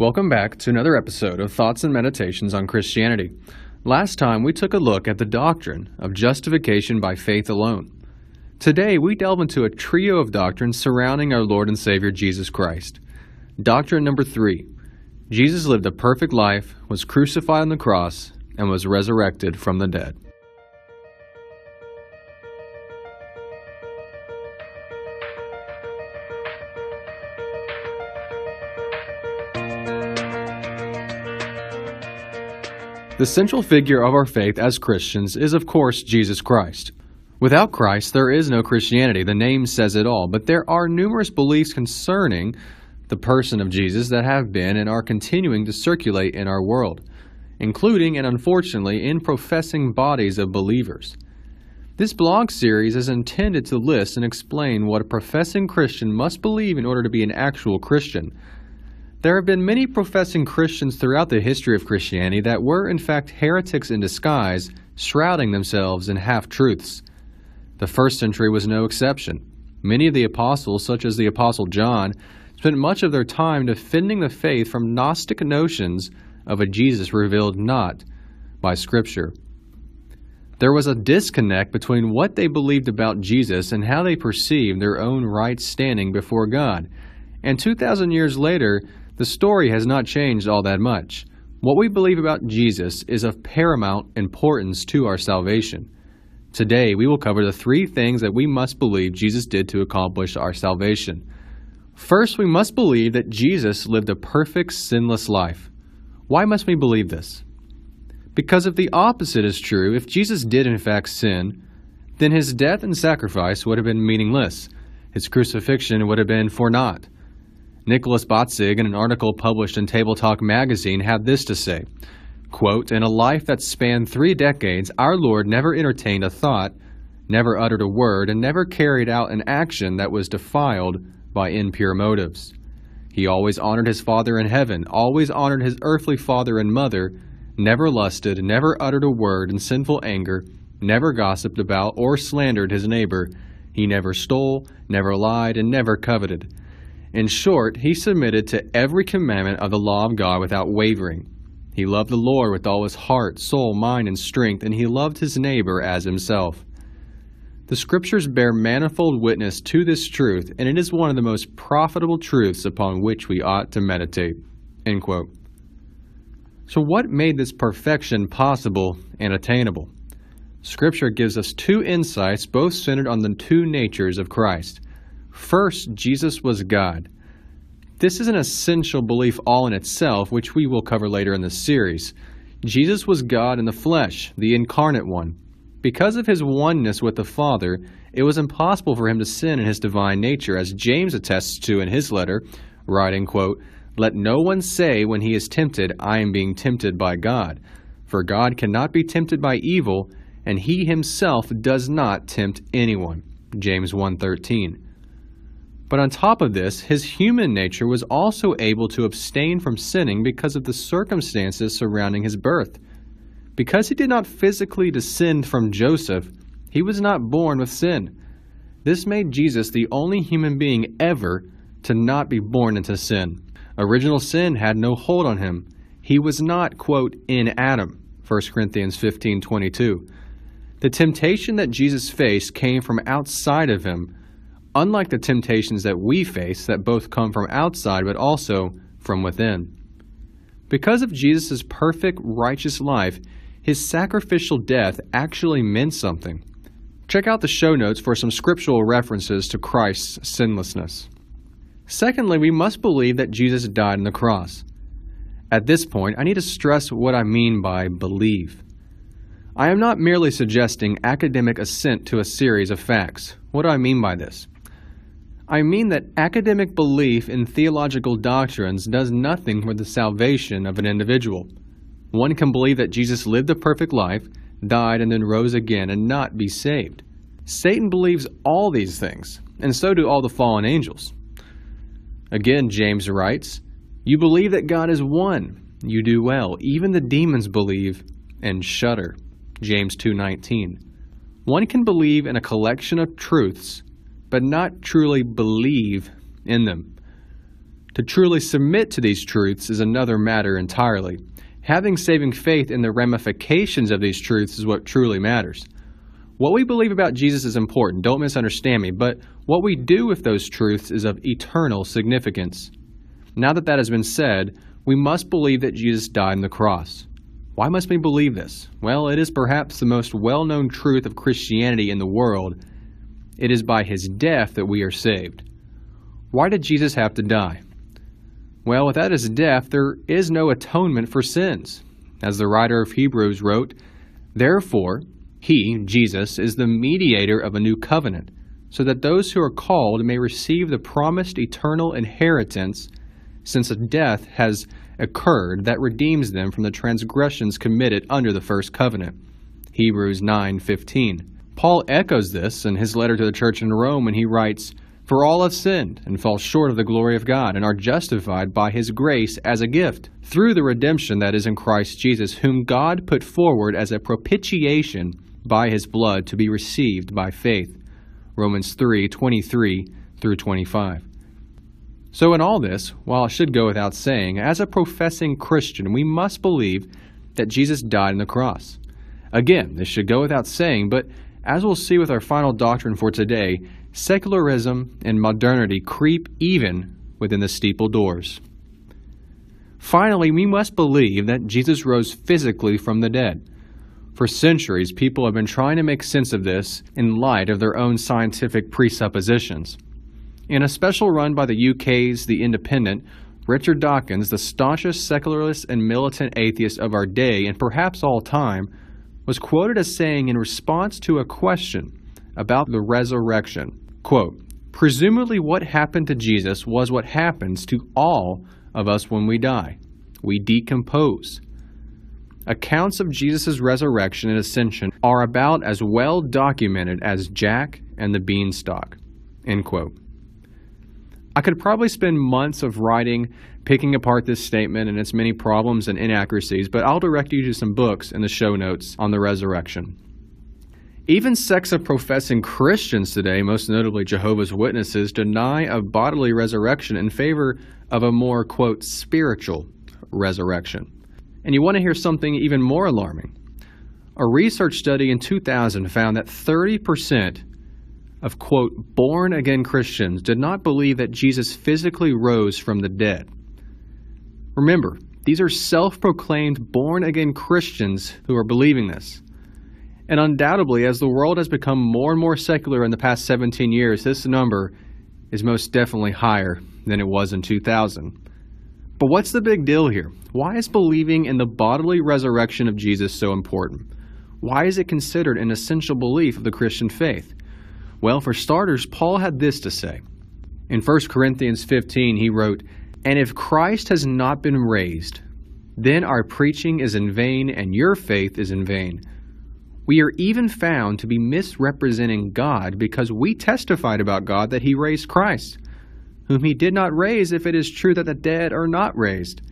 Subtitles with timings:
[0.00, 3.32] Welcome back to another episode of Thoughts and Meditations on Christianity.
[3.84, 7.92] Last time we took a look at the doctrine of justification by faith alone.
[8.58, 12.98] Today we delve into a trio of doctrines surrounding our Lord and Savior Jesus Christ.
[13.62, 14.66] Doctrine number three
[15.28, 19.86] Jesus lived a perfect life, was crucified on the cross, and was resurrected from the
[19.86, 20.16] dead.
[33.20, 36.92] The central figure of our faith as Christians is, of course, Jesus Christ.
[37.38, 39.24] Without Christ, there is no Christianity.
[39.24, 40.26] The name says it all.
[40.26, 42.56] But there are numerous beliefs concerning
[43.08, 47.02] the person of Jesus that have been and are continuing to circulate in our world,
[47.58, 51.14] including and unfortunately in professing bodies of believers.
[51.98, 56.78] This blog series is intended to list and explain what a professing Christian must believe
[56.78, 58.32] in order to be an actual Christian
[59.22, 63.30] there have been many professing Christians throughout the history of Christianity that were, in fact,
[63.30, 67.02] heretics in disguise, shrouding themselves in half truths.
[67.78, 69.44] The first century was no exception.
[69.82, 72.14] Many of the apostles, such as the Apostle John,
[72.56, 76.10] spent much of their time defending the faith from Gnostic notions
[76.46, 78.04] of a Jesus revealed not
[78.60, 79.32] by Scripture.
[80.58, 84.98] There was a disconnect between what they believed about Jesus and how they perceived their
[84.98, 86.88] own right standing before God.
[87.42, 88.82] And 2,000 years later,
[89.20, 91.26] the story has not changed all that much.
[91.60, 95.90] What we believe about Jesus is of paramount importance to our salvation.
[96.54, 100.38] Today, we will cover the three things that we must believe Jesus did to accomplish
[100.38, 101.30] our salvation.
[101.94, 105.70] First, we must believe that Jesus lived a perfect, sinless life.
[106.28, 107.44] Why must we believe this?
[108.32, 111.62] Because if the opposite is true, if Jesus did in fact sin,
[112.16, 114.70] then his death and sacrifice would have been meaningless.
[115.12, 117.06] His crucifixion would have been for naught.
[117.90, 121.82] Nicholas Batzig, in an article published in Table Talk magazine, had this to say
[122.52, 126.72] quote, In a life that spanned three decades, our Lord never entertained a thought,
[127.28, 130.98] never uttered a word, and never carried out an action that was defiled
[131.32, 132.54] by impure motives.
[133.12, 137.12] He always honored his Father in heaven, always honored his earthly father and mother,
[137.58, 140.44] never lusted, never uttered a word in sinful anger,
[140.80, 143.28] never gossiped about or slandered his neighbor.
[143.72, 146.54] He never stole, never lied, and never coveted.
[147.12, 151.28] In short, he submitted to every commandment of the law of God without wavering.
[151.74, 155.18] He loved the Lord with all his heart, soul, mind, and strength, and he loved
[155.18, 156.64] his neighbor as himself.
[157.66, 161.54] The Scriptures bear manifold witness to this truth, and it is one of the most
[161.56, 164.36] profitable truths upon which we ought to meditate.
[166.66, 169.88] So, what made this perfection possible and attainable?
[170.62, 174.80] Scripture gives us two insights, both centered on the two natures of Christ.
[175.30, 177.08] First, Jesus was God.
[177.98, 181.58] This is an essential belief all in itself, which we will cover later in this
[181.58, 182.14] series.
[182.64, 185.38] Jesus was God in the flesh, the incarnate one.
[185.82, 187.78] Because of his oneness with the Father,
[188.12, 191.80] it was impossible for him to sin in his divine nature, as James attests to
[191.80, 192.42] in his letter,
[192.86, 193.62] writing, quote,
[193.96, 197.60] Let no one say when he is tempted, I am being tempted by God.
[198.06, 200.10] For God cannot be tempted by evil,
[200.44, 203.22] and he himself does not tempt anyone.
[203.58, 204.78] James 1:13.
[205.90, 210.22] But on top of this, his human nature was also able to abstain from sinning
[210.22, 212.78] because of the circumstances surrounding his birth.
[213.56, 216.30] Because he did not physically descend from Joseph,
[216.70, 218.16] he was not born with sin.
[218.84, 221.42] This made Jesus the only human being ever
[221.82, 223.42] to not be born into sin.
[223.76, 225.66] Original sin had no hold on him.
[226.02, 230.06] He was not, quote, in Adam, 1 Corinthians 15:22.
[230.78, 234.14] The temptation that Jesus faced came from outside of him
[234.74, 239.76] unlike the temptations that we face that both come from outside but also from within.
[240.68, 243.18] Because of Jesus' perfect righteous life,
[243.62, 246.44] his sacrificial death actually meant something.
[247.08, 251.08] Check out the show notes for some scriptural references to Christ's sinlessness.
[251.86, 254.64] Secondly, we must believe that Jesus died on the cross.
[255.50, 258.62] At this point, I need to stress what I mean by believe.
[259.56, 263.36] I am not merely suggesting academic assent to a series of facts.
[263.50, 264.46] What do I mean by this?
[265.50, 270.86] I mean that academic belief in theological doctrines does nothing for the salvation of an
[270.86, 271.48] individual.
[272.12, 274.24] One can believe that Jesus lived a perfect life,
[274.64, 277.02] died, and then rose again and not be saved.
[277.46, 281.14] Satan believes all these things, and so do all the fallen angels.
[282.30, 283.60] Again, James writes,
[284.04, 285.66] You believe that God is one.
[285.82, 286.58] You do well.
[286.60, 288.04] Even the demons believe
[288.40, 289.16] and shudder.
[289.60, 290.78] James 2:19.
[291.44, 293.82] One can believe in a collection of truths
[294.30, 296.10] but not truly believe
[296.44, 296.96] in them.
[297.94, 301.18] To truly submit to these truths is another matter entirely.
[301.62, 305.66] Having saving faith in the ramifications of these truths is what truly matters.
[306.38, 310.22] What we believe about Jesus is important, don't misunderstand me, but what we do with
[310.22, 312.70] those truths is of eternal significance.
[313.36, 314.56] Now that that has been said,
[314.86, 317.06] we must believe that Jesus died on the cross.
[317.56, 318.68] Why must we believe this?
[318.80, 322.64] Well, it is perhaps the most well known truth of Christianity in the world.
[323.40, 325.42] It is by his death that we are saved.
[326.30, 327.62] Why did Jesus have to die?
[328.66, 331.82] Well, without his death, there is no atonement for sins.
[332.22, 333.72] As the writer of Hebrews wrote,
[334.34, 335.02] Therefore,
[335.40, 338.30] he, Jesus, is the mediator of a new covenant,
[338.68, 342.88] so that those who are called may receive the promised eternal inheritance,
[343.42, 344.66] since a death has
[344.98, 349.16] occurred that redeems them from the transgressions committed under the first covenant.
[349.72, 351.39] Hebrews 9:15.
[351.56, 354.74] Paul echoes this in his letter to the church in Rome when he writes,
[355.04, 358.54] "For all have sinned and fall short of the glory of God and are justified
[358.54, 362.64] by his grace as a gift through the redemption that is in Christ Jesus, whom
[362.64, 365.12] God put forward as a propitiation
[365.44, 367.76] by his blood to be received by faith.
[368.36, 369.86] Romans 3 23
[370.20, 371.04] through 25.
[372.12, 376.02] So, in all this, while it should go without saying, as a professing Christian, we
[376.02, 376.86] must believe
[377.36, 378.78] that Jesus died on the cross.
[379.32, 381.06] Again, this should go without saying, but
[381.44, 383.60] as we'll see with our final doctrine for today,
[383.92, 388.40] secularism and modernity creep even within the steeple doors.
[389.78, 393.48] Finally, we must believe that Jesus rose physically from the dead.
[394.14, 397.76] For centuries, people have been trying to make sense of this in light of their
[397.76, 399.78] own scientific presuppositions.
[400.50, 403.04] In a special run by the UK's The Independent,
[403.46, 408.68] Richard Dawkins, the staunchest secularist and militant atheist of our day and perhaps all time,
[409.26, 411.92] was quoted as saying in response to a question
[412.36, 414.40] about the resurrection, quote,
[414.72, 418.44] Presumably, what happened to Jesus was what happens to all
[418.74, 419.78] of us when we die.
[420.22, 421.40] We decompose.
[422.46, 428.20] Accounts of Jesus' resurrection and ascension are about as well documented as Jack and the
[428.20, 428.96] Beanstalk.
[429.46, 429.96] End quote.
[431.40, 433.32] I could probably spend months of writing,
[433.64, 437.54] picking apart this statement and its many problems and inaccuracies, but I'll direct you to
[437.54, 439.96] some books in the show notes on the resurrection.
[441.06, 447.08] Even sects of professing Christians today, most notably Jehovah's Witnesses, deny a bodily resurrection in
[447.08, 447.58] favor
[447.90, 449.64] of a more, quote, spiritual
[450.10, 450.92] resurrection.
[451.44, 453.34] And you want to hear something even more alarming.
[454.18, 457.49] A research study in 2000 found that 30%
[458.22, 463.28] of, quote, born again Christians did not believe that Jesus physically rose from the dead.
[464.56, 469.22] Remember, these are self proclaimed born again Christians who are believing this.
[470.08, 473.70] And undoubtedly, as the world has become more and more secular in the past 17
[473.70, 474.72] years, this number
[475.30, 478.28] is most definitely higher than it was in 2000.
[478.98, 480.10] But what's the big deal here?
[480.32, 483.92] Why is believing in the bodily resurrection of Jesus so important?
[484.40, 487.34] Why is it considered an essential belief of the Christian faith?
[488.00, 490.00] Well, for starters, Paul had this to say.
[490.68, 492.62] In 1 Corinthians 15, he wrote,
[493.04, 495.20] And if Christ has not been raised,
[495.76, 499.02] then our preaching is in vain and your faith is in vain.
[499.86, 504.74] We are even found to be misrepresenting God because we testified about God that he
[504.74, 505.58] raised Christ
[506.30, 509.42] whom he did not raise, if it is true that the dead are not raised.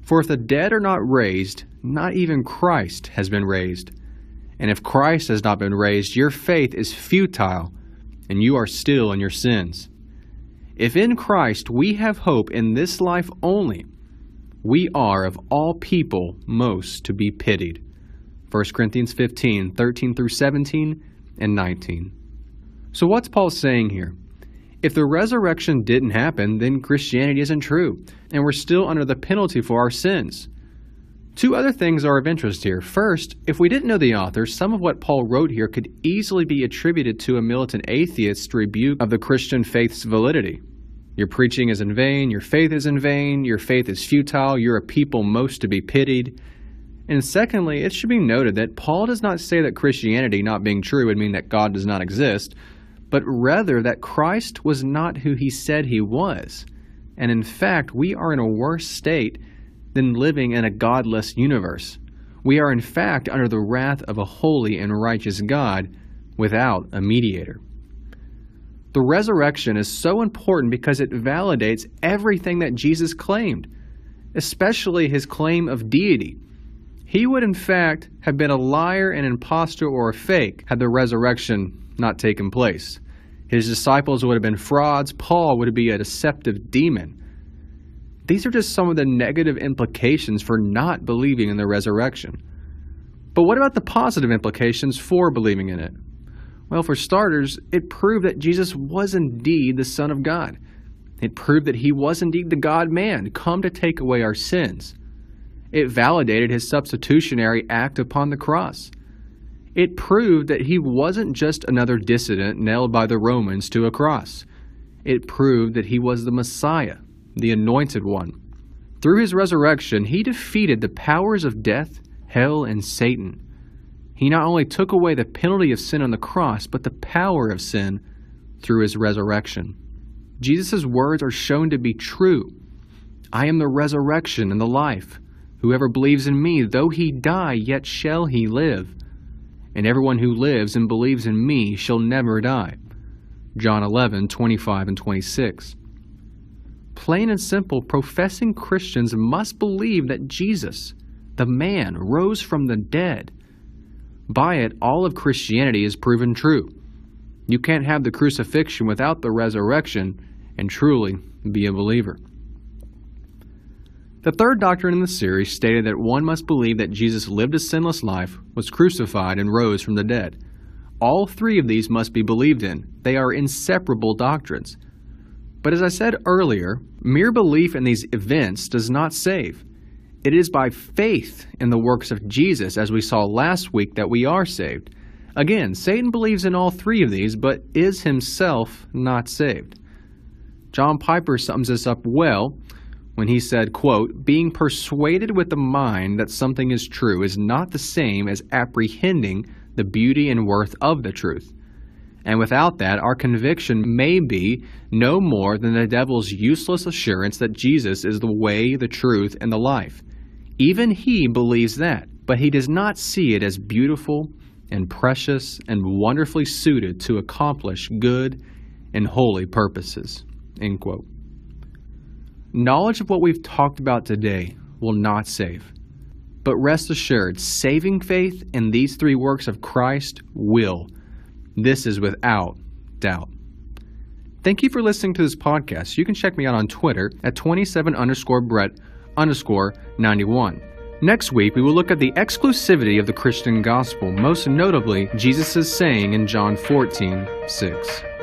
[0.00, 3.90] For if the dead are not raised, not even Christ has been raised.
[4.58, 7.70] And if Christ has not been raised, your faith is futile,
[8.28, 9.88] and you are still in your sins.
[10.76, 13.86] If in Christ we have hope in this life only,
[14.62, 17.82] we are of all people most to be pitied.
[18.50, 21.02] 1 Corinthians 15, 13 through 17,
[21.38, 22.12] and 19.
[22.92, 24.14] So, what's Paul saying here?
[24.82, 29.60] If the resurrection didn't happen, then Christianity isn't true, and we're still under the penalty
[29.60, 30.48] for our sins.
[31.36, 32.80] Two other things are of interest here.
[32.80, 36.46] First, if we didn't know the author, some of what Paul wrote here could easily
[36.46, 40.62] be attributed to a militant atheist's rebuke of the Christian faith's validity.
[41.14, 44.78] Your preaching is in vain, your faith is in vain, your faith is futile, you're
[44.78, 46.40] a people most to be pitied.
[47.06, 50.80] And secondly, it should be noted that Paul does not say that Christianity not being
[50.80, 52.54] true would mean that God does not exist,
[53.10, 56.64] but rather that Christ was not who he said he was.
[57.18, 59.36] And in fact, we are in a worse state
[59.96, 61.98] than living in a godless universe.
[62.44, 65.88] We are in fact under the wrath of a holy and righteous God
[66.36, 67.60] without a mediator.
[68.92, 73.66] The resurrection is so important because it validates everything that Jesus claimed,
[74.34, 76.36] especially his claim of deity.
[77.06, 80.88] He would, in fact, have been a liar, an impostor, or a fake had the
[80.88, 83.00] resurrection not taken place.
[83.48, 85.12] His disciples would have been frauds.
[85.12, 87.22] Paul would be a deceptive demon.
[88.26, 92.42] These are just some of the negative implications for not believing in the resurrection.
[93.34, 95.92] But what about the positive implications for believing in it?
[96.68, 100.58] Well, for starters, it proved that Jesus was indeed the Son of God.
[101.20, 104.94] It proved that he was indeed the God man, come to take away our sins.
[105.70, 108.90] It validated his substitutionary act upon the cross.
[109.74, 114.44] It proved that he wasn't just another dissident nailed by the Romans to a cross.
[115.04, 116.96] It proved that he was the Messiah,
[117.36, 118.32] the Anointed One.
[119.02, 123.42] Through his resurrection, he defeated the powers of death, hell, and Satan.
[124.14, 127.48] He not only took away the penalty of sin on the cross, but the power
[127.50, 128.00] of sin
[128.62, 129.76] through his resurrection.
[130.40, 132.50] Jesus' words are shown to be true.
[133.32, 135.20] I am the resurrection and the life.
[135.60, 138.88] Whoever believes in me, though he die, yet shall he live.
[139.74, 142.76] And everyone who lives and believes in me shall never die.
[143.58, 145.76] John 11, 25 and 26.
[146.96, 150.94] Plain and simple, professing Christians must believe that Jesus,
[151.36, 153.30] the man, rose from the dead
[154.28, 156.68] by it, all of Christianity is proven true.
[157.46, 160.18] You can't have the crucifixion without the resurrection
[160.58, 161.16] and truly
[161.48, 162.18] be a believer.
[164.22, 167.60] The third doctrine in the series stated that one must believe that Jesus lived a
[167.60, 170.42] sinless life, was crucified, and rose from the dead.
[171.00, 172.92] All three of these must be believed in.
[173.02, 174.76] They are inseparable doctrines.
[175.66, 179.64] But as I said earlier, mere belief in these events does not save.
[180.22, 184.08] It is by faith in the works of Jesus, as we saw last week, that
[184.08, 184.94] we are saved.
[185.34, 189.80] Again, Satan believes in all three of these, but is himself not saved.
[190.70, 192.56] John Piper sums this up well
[193.16, 197.72] when he said, quote, Being persuaded with the mind that something is true is not
[197.72, 201.52] the same as apprehending the beauty and worth of the truth.
[202.26, 207.52] And without that, our conviction may be no more than the devil's useless assurance that
[207.52, 210.02] Jesus is the way, the truth, and the life.
[210.58, 214.28] Even he believes that, but he does not see it as beautiful
[214.72, 218.42] and precious and wonderfully suited to accomplish good
[218.92, 220.24] and holy purposes.
[220.60, 221.06] End quote.
[222.52, 225.72] Knowledge of what we've talked about today will not save.
[226.42, 230.88] But rest assured, saving faith in these three works of Christ will.
[231.56, 232.58] This is without
[232.98, 233.30] doubt.
[234.42, 235.96] Thank you for listening to this podcast.
[235.96, 238.72] You can check me out on Twitter at 27 underscore Brett
[239.16, 240.60] underscore 91.
[241.02, 245.74] Next week, we will look at the exclusivity of the Christian gospel, most notably Jesus'
[245.74, 248.15] saying in John 14 6.